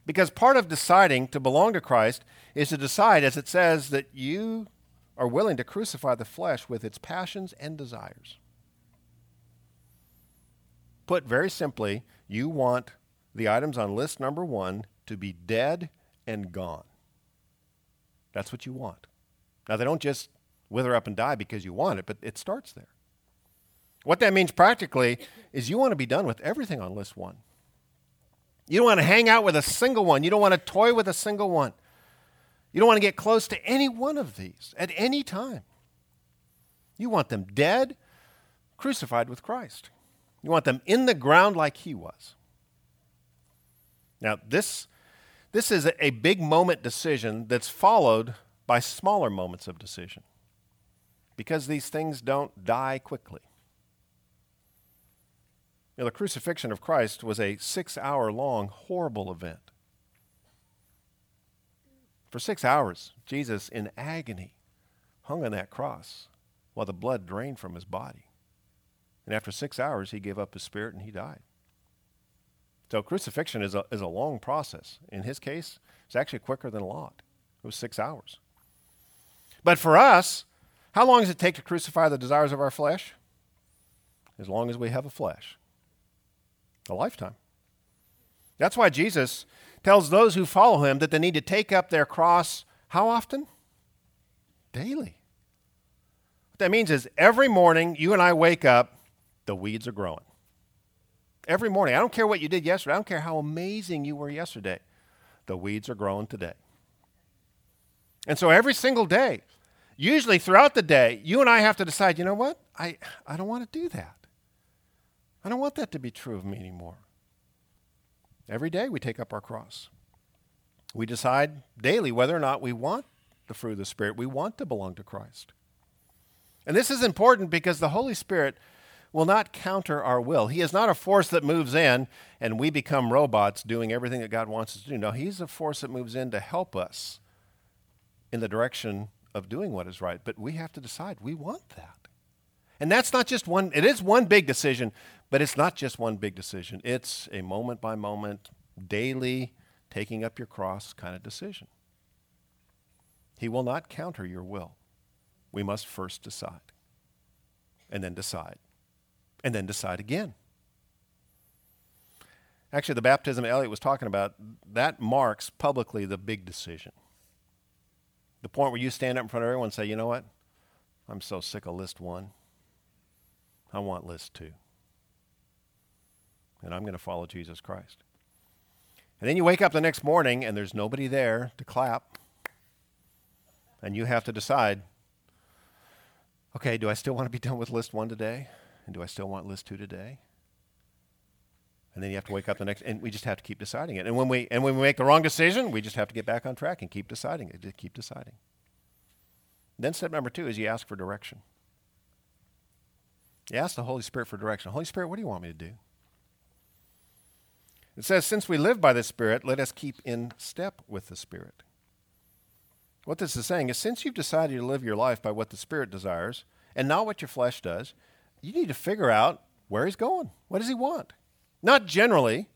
[0.06, 2.24] Because part of deciding to belong to Christ
[2.56, 4.67] is to decide, as it says, that you
[5.17, 8.38] are willing to crucify the flesh with its passions and desires.
[11.06, 12.91] Put very simply, you want
[13.36, 15.89] the items on list number one to be dead
[16.26, 16.86] and gone.
[18.34, 19.08] That's what you want.
[19.69, 20.30] Now, they don't just
[20.69, 22.88] wither up and die because you want it, but it starts there.
[24.04, 25.17] What that means practically
[25.54, 27.38] is you want to be done with everything on list one.
[28.67, 30.23] You don't want to hang out with a single one.
[30.23, 31.73] You don't want to toy with a single one.
[32.71, 35.62] You don't want to get close to any one of these at any time.
[36.97, 37.95] You want them dead,
[38.78, 39.89] crucified with Christ.
[40.41, 42.36] You want them in the ground like he was.
[44.19, 44.88] Now, this,
[45.52, 50.23] this is a big moment decision that's followed by smaller moments of decision
[51.36, 53.41] because these things don't die quickly.
[55.95, 59.71] You know, the crucifixion of Christ was a six hour long, horrible event.
[62.32, 64.56] For six hours, Jesus, in agony,
[65.23, 66.27] hung on that cross
[66.73, 68.25] while the blood drained from his body.
[69.25, 71.41] And after six hours, he gave up his spirit and he died.
[72.91, 74.99] So crucifixion is a, is a long process.
[75.12, 77.21] In his case, it's actually quicker than a lot.
[77.63, 78.39] It was six hours.
[79.63, 80.45] But for us,
[80.91, 83.13] how long does it take to crucify the desires of our flesh?
[84.38, 85.58] As long as we have a flesh.
[86.89, 87.36] A lifetime.
[88.58, 89.46] That's why Jesus
[89.84, 93.48] tells those who follow him that they need to take up their cross how often?
[94.72, 95.17] Daily.
[96.52, 99.00] What that means is every morning you and I wake up
[99.48, 100.24] the weeds are growing.
[101.48, 101.96] Every morning.
[101.96, 102.93] I don't care what you did yesterday.
[102.93, 104.78] I don't care how amazing you were yesterday.
[105.48, 106.54] The weeds are growing today.
[108.28, 109.41] And so every single day,
[109.98, 112.60] usually throughout the day, you and I have to decide, you know what?
[112.78, 114.15] I, I don't want to do that.
[115.43, 116.97] I don't want that to be true of me anymore.
[118.47, 119.89] Every day we take up our cross.
[120.93, 123.06] We decide daily whether or not we want
[123.47, 124.15] the fruit of the Spirit.
[124.15, 125.53] We want to belong to Christ.
[126.65, 128.58] And this is important because the Holy Spirit
[129.12, 130.47] will not counter our will.
[130.47, 132.08] He is not a force that moves in
[132.39, 134.97] and we become robots doing everything that God wants us to do.
[134.97, 137.19] No, He's a force that moves in to help us
[138.32, 140.21] in the direction of doing what is right.
[140.23, 142.03] But we have to decide we want that.
[142.79, 144.91] And that's not just one, it is one big decision,
[145.29, 146.81] but it's not just one big decision.
[146.83, 148.49] It's a moment by moment,
[148.88, 149.53] daily,
[149.89, 151.67] taking up your cross kind of decision.
[153.39, 154.75] He will not counter your will.
[155.51, 156.71] We must first decide,
[157.89, 158.57] and then decide
[159.43, 160.33] and then decide again.
[162.71, 164.33] Actually, the baptism Elliot was talking about,
[164.71, 166.91] that marks publicly the big decision.
[168.41, 170.25] The point where you stand up in front of everyone and say, you know what?
[171.07, 172.31] I'm so sick of list one.
[173.73, 174.51] I want list two.
[176.62, 177.97] And I'm going to follow Jesus Christ.
[179.19, 182.17] And then you wake up the next morning and there's nobody there to clap.
[183.81, 184.83] And you have to decide
[186.55, 188.47] okay, do I still want to be done with list one today?
[188.86, 190.19] And do I still want list two today?
[191.95, 193.59] And then you have to wake up the next, and we just have to keep
[193.59, 194.07] deciding it.
[194.07, 196.25] And when we and when we make the wrong decision, we just have to get
[196.25, 197.77] back on track and keep deciding it.
[197.77, 198.33] Keep deciding.
[199.77, 201.39] Then step number two is you ask for direction.
[203.51, 204.71] You ask the Holy Spirit for direction.
[204.71, 205.71] Holy Spirit, what do you want me to do?
[207.95, 211.15] It says, since we live by the Spirit, let us keep in step with the
[211.15, 211.62] Spirit.
[213.06, 215.58] What this is saying is, since you've decided to live your life by what the
[215.58, 217.93] Spirit desires and not what your flesh does,
[218.41, 220.32] you need to figure out where he's going.
[220.47, 221.13] What does he want?
[221.62, 222.49] Not generally,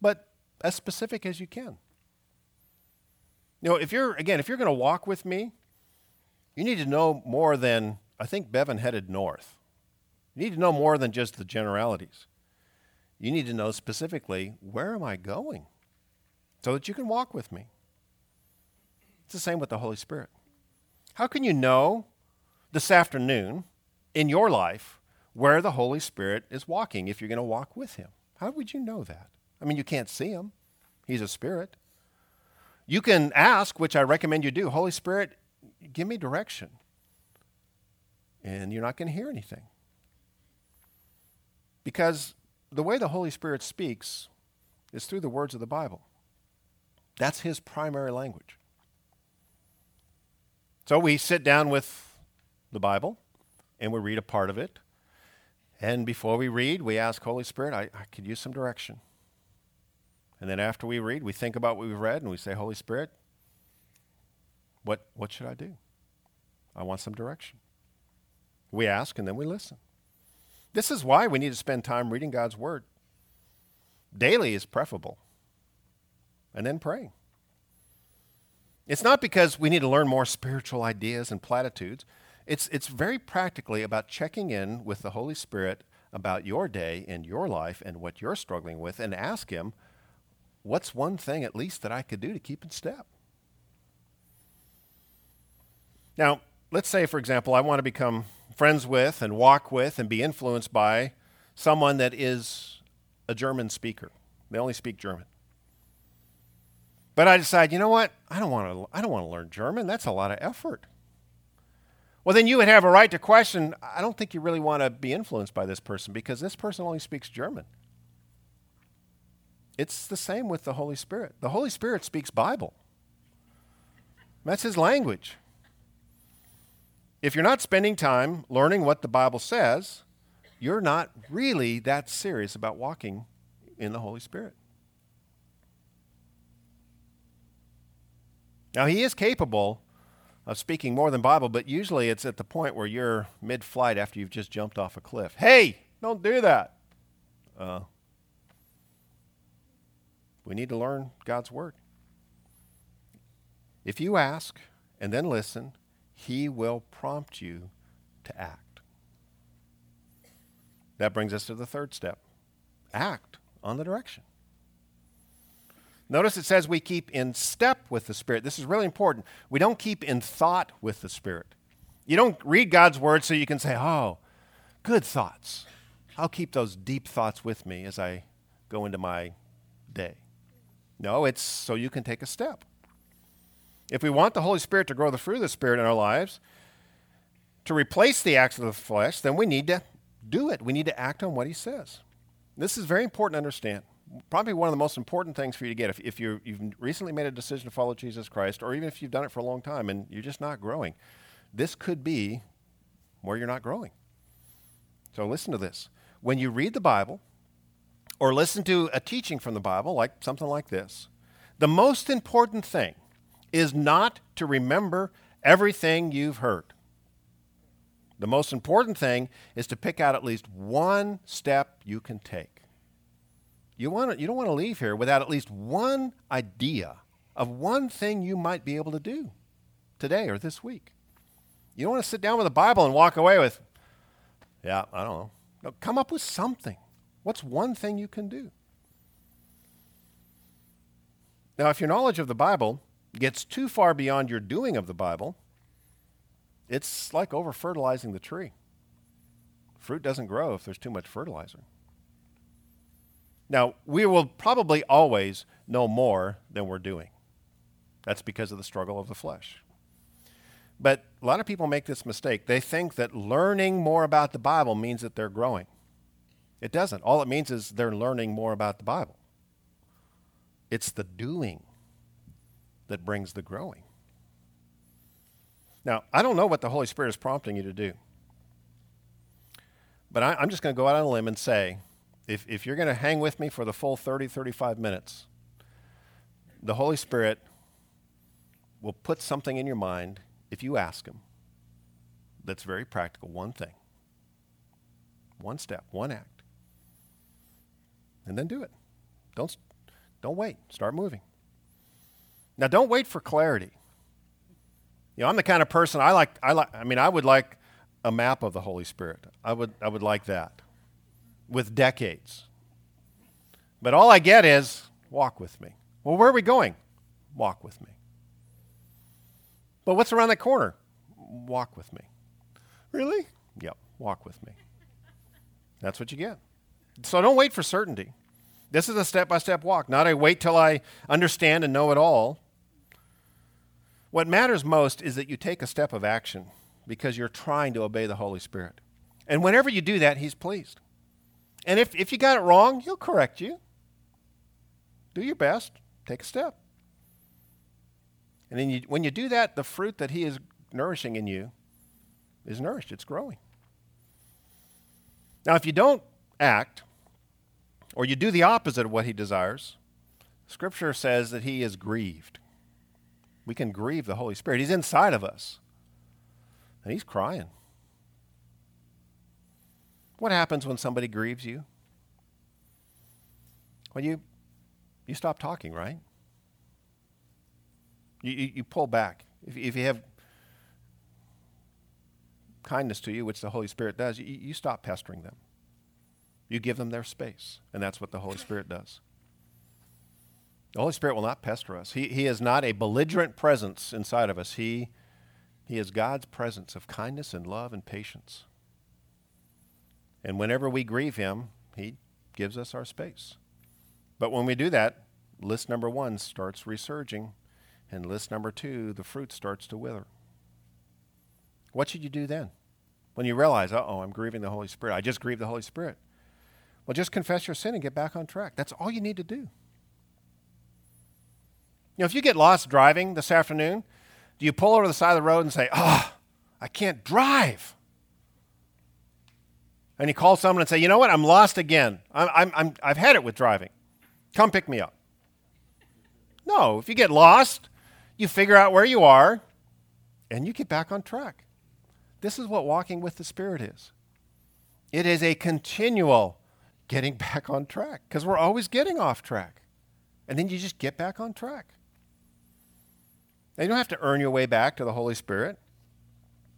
[0.00, 0.28] but
[0.62, 1.76] as specific as you can.
[3.60, 5.52] You know, if you're, again, if you're going to walk with me,
[6.56, 9.56] you need to know more than, I think Bevan headed north.
[10.34, 12.26] You need to know more than just the generalities.
[13.18, 15.66] You need to know specifically, where am I going?
[16.64, 17.66] So that you can walk with me.
[19.24, 20.30] It's the same with the Holy Spirit.
[21.14, 22.06] How can you know
[22.72, 23.64] this afternoon
[24.14, 25.00] in your life
[25.34, 28.08] where the Holy Spirit is walking if you're going to walk with Him?
[28.36, 29.28] How would you know that?
[29.60, 30.52] I mean, you can't see Him,
[31.06, 31.76] He's a Spirit.
[32.86, 35.32] You can ask, which I recommend you do Holy Spirit,
[35.92, 36.70] give me direction.
[38.42, 39.62] And you're not going to hear anything.
[41.90, 42.36] Because
[42.70, 44.28] the way the Holy Spirit speaks
[44.92, 46.02] is through the words of the Bible.
[47.18, 48.60] That's his primary language.
[50.86, 52.14] So we sit down with
[52.70, 53.18] the Bible
[53.80, 54.78] and we read a part of it.
[55.80, 59.00] And before we read, we ask Holy Spirit, I, I could use some direction.
[60.40, 62.76] And then after we read, we think about what we've read and we say, Holy
[62.76, 63.10] Spirit,
[64.84, 65.74] what, what should I do?
[66.76, 67.58] I want some direction.
[68.70, 69.78] We ask and then we listen.
[70.72, 72.84] This is why we need to spend time reading God's Word.
[74.16, 75.18] Daily is preferable.
[76.54, 77.12] And then praying.
[78.86, 82.04] It's not because we need to learn more spiritual ideas and platitudes.
[82.44, 87.24] It's, it's very practically about checking in with the Holy Spirit about your day and
[87.24, 89.72] your life and what you're struggling with and ask Him,
[90.62, 93.06] what's one thing at least that I could do to keep in step?
[96.16, 96.40] Now,
[96.72, 98.24] let's say, for example, I want to become
[98.60, 101.12] friends with and walk with and be influenced by
[101.54, 102.82] someone that is
[103.26, 104.10] a German speaker.
[104.50, 105.24] They only speak German.
[107.14, 108.12] But I decide, you know what?
[108.28, 109.86] I don't want to I don't want to learn German.
[109.86, 110.84] That's a lot of effort.
[112.22, 114.82] Well, then you would have a right to question, I don't think you really want
[114.82, 117.64] to be influenced by this person because this person only speaks German.
[119.78, 121.34] It's the same with the Holy Spirit.
[121.40, 122.74] The Holy Spirit speaks Bible.
[124.44, 125.38] That's his language.
[127.22, 130.02] If you're not spending time learning what the Bible says,
[130.58, 133.26] you're not really that serious about walking
[133.78, 134.54] in the Holy Spirit.
[138.74, 139.82] Now, he is capable
[140.46, 143.98] of speaking more than Bible, but usually it's at the point where you're mid flight
[143.98, 145.34] after you've just jumped off a cliff.
[145.36, 146.74] Hey, don't do that.
[147.58, 147.80] Uh,
[150.44, 151.74] we need to learn God's Word.
[153.84, 154.58] If you ask
[155.00, 155.72] and then listen,
[156.26, 157.70] he will prompt you
[158.24, 158.80] to act.
[160.98, 162.18] That brings us to the third step
[162.92, 164.22] act on the direction.
[166.08, 168.42] Notice it says we keep in step with the Spirit.
[168.42, 169.24] This is really important.
[169.48, 171.54] We don't keep in thought with the Spirit.
[172.04, 174.18] You don't read God's Word so you can say, oh,
[174.82, 175.66] good thoughts.
[176.18, 178.24] I'll keep those deep thoughts with me as I
[178.68, 179.34] go into my
[179.90, 180.16] day.
[180.98, 182.64] No, it's so you can take a step.
[183.90, 185.94] If we want the Holy Spirit to grow the fruit of the Spirit in our
[185.94, 186.40] lives,
[187.64, 189.82] to replace the acts of the flesh, then we need to
[190.28, 190.62] do it.
[190.62, 192.00] We need to act on what He says.
[192.56, 193.82] This is very important to understand.
[194.28, 196.72] Probably one of the most important things for you to get if, if you have
[196.78, 199.40] recently made a decision to follow Jesus Christ, or even if you've done it for
[199.40, 200.94] a long time and you're just not growing.
[201.52, 202.42] This could be
[203.22, 203.90] where you're not growing.
[205.14, 205.88] So listen to this.
[206.20, 207.20] When you read the Bible,
[208.18, 211.08] or listen to a teaching from the Bible, like something like this,
[211.58, 212.94] the most important thing
[213.52, 216.64] is not to remember everything you've heard.
[218.18, 222.62] The most important thing is to pick out at least one step you can take.
[223.76, 226.96] You, want to, you don't want to leave here without at least one idea
[227.34, 229.30] of one thing you might be able to do
[229.98, 230.92] today or this week.
[231.74, 233.58] You don't want to sit down with a Bible and walk away with,
[234.62, 235.30] yeah, I don't know.
[235.62, 236.76] No, come up with something.
[237.22, 238.50] What's one thing you can do?
[241.58, 242.82] Now, if your knowledge of the Bible
[243.18, 245.36] gets too far beyond your doing of the Bible,
[246.68, 248.52] it's like over fertilizing the tree.
[249.78, 251.60] Fruit doesn't grow if there's too much fertilizer.
[253.48, 257.08] Now, we will probably always know more than we're doing.
[258.04, 259.62] That's because of the struggle of the flesh.
[260.78, 262.46] But a lot of people make this mistake.
[262.46, 265.66] They think that learning more about the Bible means that they're growing.
[266.60, 267.02] It doesn't.
[267.02, 269.16] All it means is they're learning more about the Bible.
[270.70, 271.64] It's the doing
[272.90, 273.84] that brings the growing.
[275.84, 277.92] Now, I don't know what the Holy Spirit is prompting you to do.
[280.10, 281.78] But I, am just going to go out on a limb and say
[282.26, 285.26] if, if you're going to hang with me for the full 30, 35 minutes,
[286.60, 287.38] the Holy Spirit
[288.82, 290.20] will put something in your mind
[290.50, 291.20] if you ask Him
[292.44, 293.74] that's very practical one thing,
[295.40, 296.42] one step, one act.
[298.26, 298.70] And then do it.
[299.36, 299.56] Don't,
[300.20, 300.56] don't wait.
[300.68, 301.20] Start moving.
[302.60, 303.70] Now, don't wait for clarity.
[305.16, 306.38] You know, I'm the kind of person I like.
[306.42, 306.68] I like.
[306.74, 307.56] I mean, I would like
[308.04, 309.26] a map of the Holy Spirit.
[309.42, 309.72] I would.
[309.80, 310.60] I would like that,
[311.48, 312.44] with decades.
[313.80, 315.70] But all I get is walk with me.
[316.04, 316.76] Well, where are we going?
[317.34, 317.88] Walk with me.
[319.86, 320.74] But what's around that corner?
[321.16, 322.02] Walk with me.
[322.92, 323.26] Really?
[323.62, 323.78] Yep.
[323.98, 324.52] Walk with me.
[325.80, 326.38] That's what you get.
[327.04, 328.12] So don't wait for certainty.
[328.70, 331.90] This is a step by step walk, not a wait till I understand and know
[331.90, 332.38] it all.
[334.10, 336.46] What matters most is that you take a step of action
[336.86, 338.80] because you're trying to obey the Holy Spirit.
[339.28, 340.80] And whenever you do that, He's pleased.
[341.64, 343.58] And if, if you got it wrong, He'll correct you.
[345.14, 345.72] Do your best,
[346.06, 346.56] take a step.
[348.50, 350.40] And then you, when you do that, the fruit that He is
[350.72, 351.52] nourishing in you
[352.44, 353.36] is nourished, it's growing.
[355.46, 356.02] Now, if you don't
[356.40, 356.82] act,
[357.94, 359.76] or you do the opposite of what He desires,
[360.48, 362.40] Scripture says that He is grieved.
[363.50, 364.60] We can grieve the Holy Spirit.
[364.60, 365.58] He's inside of us,
[366.84, 367.46] and He's crying.
[370.20, 371.64] What happens when somebody grieves you?
[373.92, 374.20] Well, you,
[375.08, 375.98] you stop talking, right?
[378.22, 379.24] You, you, you pull back.
[379.44, 380.00] If, if you have
[382.62, 385.34] kindness to you, which the Holy Spirit does, you, you stop pestering them.
[386.48, 389.00] You give them their space, and that's what the Holy Spirit does.
[390.72, 391.92] The Holy Spirit will not pester us.
[391.92, 394.54] He, he is not a belligerent presence inside of us.
[394.54, 394.90] He,
[395.64, 398.44] he is God's presence of kindness and love and patience.
[400.22, 401.96] And whenever we grieve Him, He
[402.36, 403.36] gives us our space.
[404.18, 405.04] But when we do that,
[405.40, 407.32] list number one starts resurging,
[407.90, 410.06] and list number two, the fruit starts to wither.
[411.72, 412.50] What should you do then?
[413.14, 414.94] When you realize, uh oh, I'm grieving the Holy Spirit.
[414.94, 415.96] I just grieved the Holy Spirit.
[416.86, 418.54] Well, just confess your sin and get back on track.
[418.56, 419.48] That's all you need to do.
[421.96, 423.84] You know, if you get lost driving this afternoon,
[424.38, 426.12] do you pull over the side of the road and say, oh,
[426.60, 427.74] I can't drive?
[429.98, 432.00] And you call someone and say, you know what, I'm lost again.
[432.12, 433.68] I'm, I'm, I'm, I've had it with driving.
[434.34, 434.94] Come pick me up.
[436.46, 437.68] No, if you get lost,
[438.16, 439.40] you figure out where you are
[440.30, 441.44] and you get back on track.
[442.22, 443.92] This is what walking with the Spirit is
[444.92, 446.38] it is a continual
[446.88, 449.62] getting back on track because we're always getting off track.
[450.26, 451.74] And then you just get back on track.
[453.60, 455.58] Now, you don't have to earn your way back to the Holy Spirit.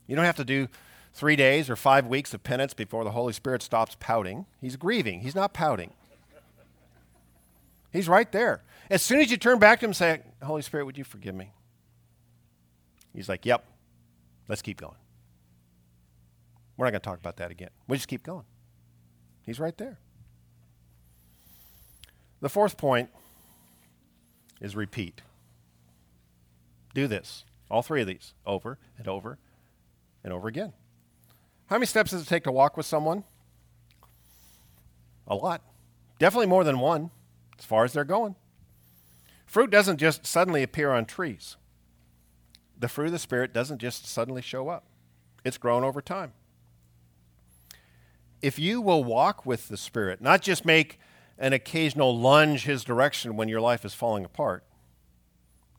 [0.07, 0.68] You don't have to do
[1.12, 4.46] three days or five weeks of penance before the Holy Spirit stops pouting.
[4.61, 5.94] He's grieving, he's not pouting.
[7.92, 8.62] He's right there.
[8.88, 11.34] As soon as you turn back to him and say, Holy Spirit, would you forgive
[11.34, 11.50] me?
[13.12, 13.64] He's like, Yep,
[14.46, 14.94] let's keep going.
[16.76, 17.70] We're not going to talk about that again.
[17.88, 18.44] We'll just keep going.
[19.44, 19.98] He's right there.
[22.40, 23.11] The fourth point
[24.61, 25.20] is repeat.
[26.95, 29.38] Do this, all three of these, over and over
[30.22, 30.72] and over again.
[31.66, 33.24] How many steps does it take to walk with someone?
[35.26, 35.62] A lot.
[36.18, 37.11] Definitely more than one,
[37.59, 38.36] as far as they're going.
[39.47, 41.57] Fruit doesn't just suddenly appear on trees.
[42.78, 44.84] The fruit of the Spirit doesn't just suddenly show up,
[45.45, 46.32] it's grown over time.
[48.40, 50.99] If you will walk with the Spirit, not just make
[51.38, 54.64] an occasional lunge his direction when your life is falling apart,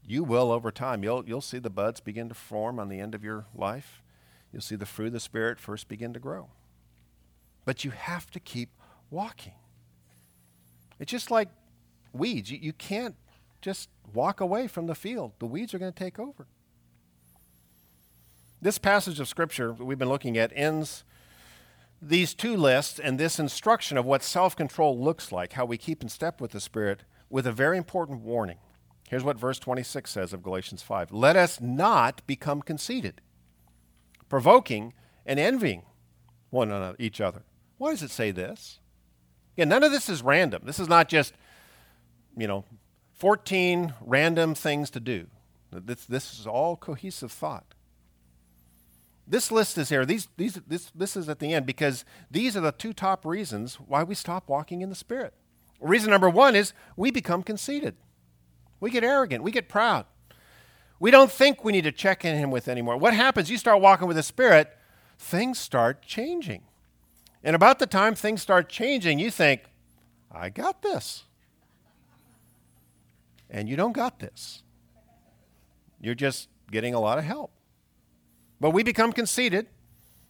[0.05, 1.03] you will over time.
[1.03, 4.01] You'll, you'll see the buds begin to form on the end of your life.
[4.51, 6.49] You'll see the fruit of the Spirit first begin to grow.
[7.65, 8.69] But you have to keep
[9.09, 9.53] walking.
[10.99, 11.49] It's just like
[12.11, 12.51] weeds.
[12.51, 13.15] You, you can't
[13.61, 16.47] just walk away from the field, the weeds are going to take over.
[18.61, 21.03] This passage of Scripture that we've been looking at ends
[22.01, 26.01] these two lists and this instruction of what self control looks like, how we keep
[26.01, 28.57] in step with the Spirit, with a very important warning.
[29.13, 33.21] Here's what verse 26 says of Galatians 5 Let us not become conceited,
[34.27, 34.91] provoking
[35.23, 35.83] and envying
[36.49, 37.43] one another, each other.
[37.77, 38.79] Why does it say this?
[39.55, 40.63] Again, none of this is random.
[40.65, 41.35] This is not just,
[42.35, 42.65] you know,
[43.19, 45.27] 14 random things to do.
[45.71, 47.75] This, this is all cohesive thought.
[49.27, 50.07] This list is here.
[50.07, 53.75] These, these, this, this is at the end because these are the two top reasons
[53.75, 55.35] why we stop walking in the Spirit.
[55.79, 57.95] Reason number one is we become conceited.
[58.83, 59.45] We get arrogant.
[59.45, 60.05] We get proud.
[60.99, 62.97] We don't think we need to check in Him with anymore.
[62.97, 63.49] What happens?
[63.49, 64.77] You start walking with the Spirit,
[65.17, 66.63] things start changing.
[67.45, 69.61] And about the time things start changing, you think,
[70.29, 71.23] I got this.
[73.49, 74.63] And you don't got this.
[76.01, 77.51] You're just getting a lot of help.
[78.59, 79.67] But we become conceited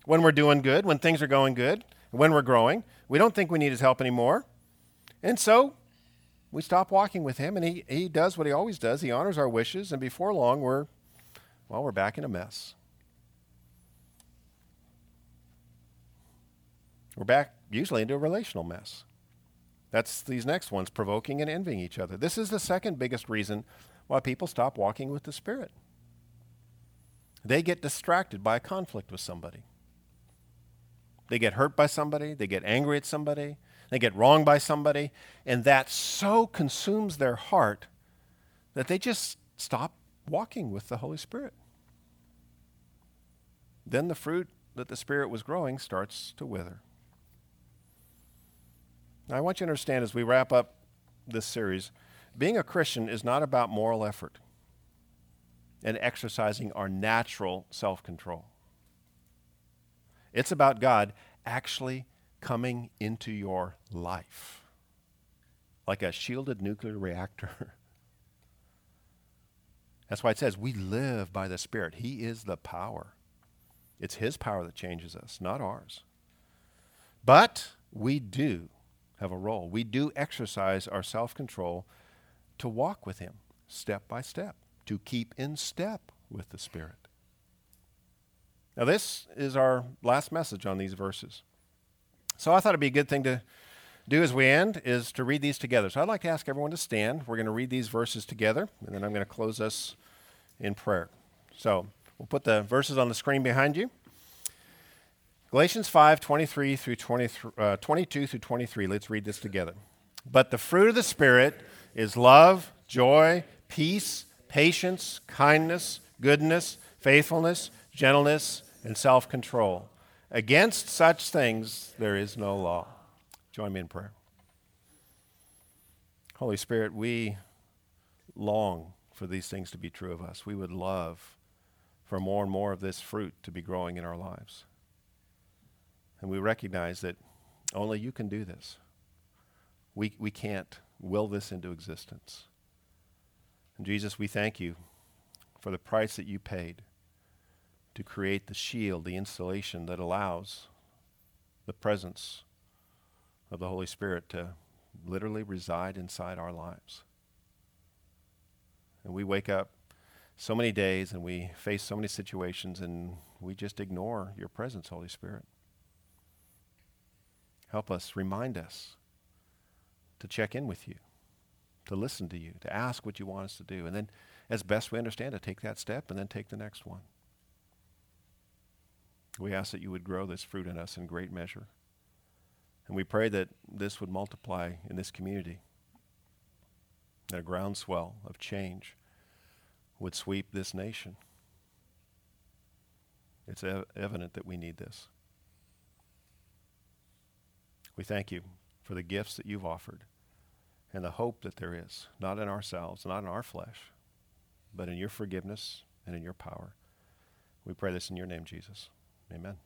[0.05, 2.83] when we're doing good, when things are going good, when we're growing.
[3.07, 4.45] We don't think we need his help anymore.
[5.23, 5.73] And so
[6.53, 9.01] we stop walking with him, and he, he does what he always does.
[9.01, 10.85] He honors our wishes, and before long, we're,
[11.67, 12.75] well, we're back in a mess.
[17.17, 19.03] We're back usually into a relational mess.
[19.89, 22.17] That's these next ones, provoking and envying each other.
[22.17, 23.63] This is the second biggest reason
[24.05, 25.71] why people stop walking with the Spirit.
[27.43, 29.63] They get distracted by a conflict with somebody.
[31.29, 33.57] They get hurt by somebody, they get angry at somebody,
[33.93, 35.11] they get wronged by somebody,
[35.45, 37.87] and that so consumes their heart
[38.73, 39.93] that they just stop
[40.27, 41.53] walking with the Holy Spirit.
[43.85, 46.79] Then the fruit that the Spirit was growing starts to wither.
[49.27, 50.75] Now, I want you to understand as we wrap up
[51.27, 51.91] this series,
[52.37, 54.39] being a Christian is not about moral effort
[55.83, 58.45] and exercising our natural self control.
[60.33, 61.13] It's about God
[61.45, 62.05] actually
[62.43, 64.63] coming into your life
[65.87, 67.49] like a shielded nuclear reactor.
[70.09, 71.95] That's why it says we live by the Spirit.
[71.95, 73.15] He is the power.
[73.99, 76.01] It's His power that changes us, not ours.
[77.25, 78.69] But we do
[79.21, 79.69] have a role.
[79.69, 81.85] We do exercise our self control
[82.57, 83.35] to walk with Him
[83.69, 87.07] step by step, to keep in step with the Spirit.
[88.75, 91.43] Now, this is our last message on these verses.
[92.43, 93.41] So I thought it'd be a good thing to
[94.05, 95.89] do as we end is to read these together.
[95.89, 97.25] So I'd like to ask everyone to stand.
[97.25, 99.95] We're going to read these verses together, and then I'm going to close us
[100.59, 101.07] in prayer.
[101.55, 101.87] So
[102.17, 103.89] we'll put the verses on the screen behind you.
[105.51, 108.87] Galatians 5 23 through 23, uh, 22 through 23.
[108.87, 109.75] Let's read this together.
[110.29, 111.61] But the fruit of the Spirit
[111.95, 119.87] is love, joy, peace, patience, kindness, goodness, faithfulness gentleness, and self control.
[120.35, 122.87] Against such things there is no law.
[123.51, 124.13] Join me in prayer.
[126.37, 127.37] Holy Spirit, we
[128.35, 130.43] long for these things to be true of us.
[130.43, 131.37] We would love
[132.03, 134.65] for more and more of this fruit to be growing in our lives.
[136.19, 137.17] And we recognize that
[137.75, 138.77] only you can do this.
[139.93, 142.45] We, we can't will this into existence.
[143.77, 144.77] And Jesus, we thank you
[145.59, 146.81] for the price that you paid
[147.95, 150.67] to create the shield, the insulation that allows
[151.65, 152.43] the presence
[153.51, 154.49] of the Holy Spirit to
[155.05, 157.03] literally reside inside our lives.
[159.03, 159.69] And we wake up
[160.35, 164.89] so many days and we face so many situations and we just ignore your presence,
[164.89, 165.43] Holy Spirit.
[167.69, 168.95] Help us, remind us
[170.19, 170.95] to check in with you,
[171.85, 174.09] to listen to you, to ask what you want us to do, and then,
[174.49, 177.01] as best we understand, to take that step and then take the next one.
[179.39, 181.67] We ask that you would grow this fruit in us in great measure.
[182.87, 185.59] And we pray that this would multiply in this community,
[187.29, 188.95] that a groundswell of change
[189.99, 191.15] would sweep this nation.
[193.47, 195.07] It's ev- evident that we need this.
[197.95, 198.41] We thank you
[198.81, 200.03] for the gifts that you've offered
[200.93, 203.91] and the hope that there is, not in ourselves, not in our flesh,
[204.75, 206.75] but in your forgiveness and in your power.
[207.65, 208.89] We pray this in your name, Jesus.
[209.31, 209.57] Amen.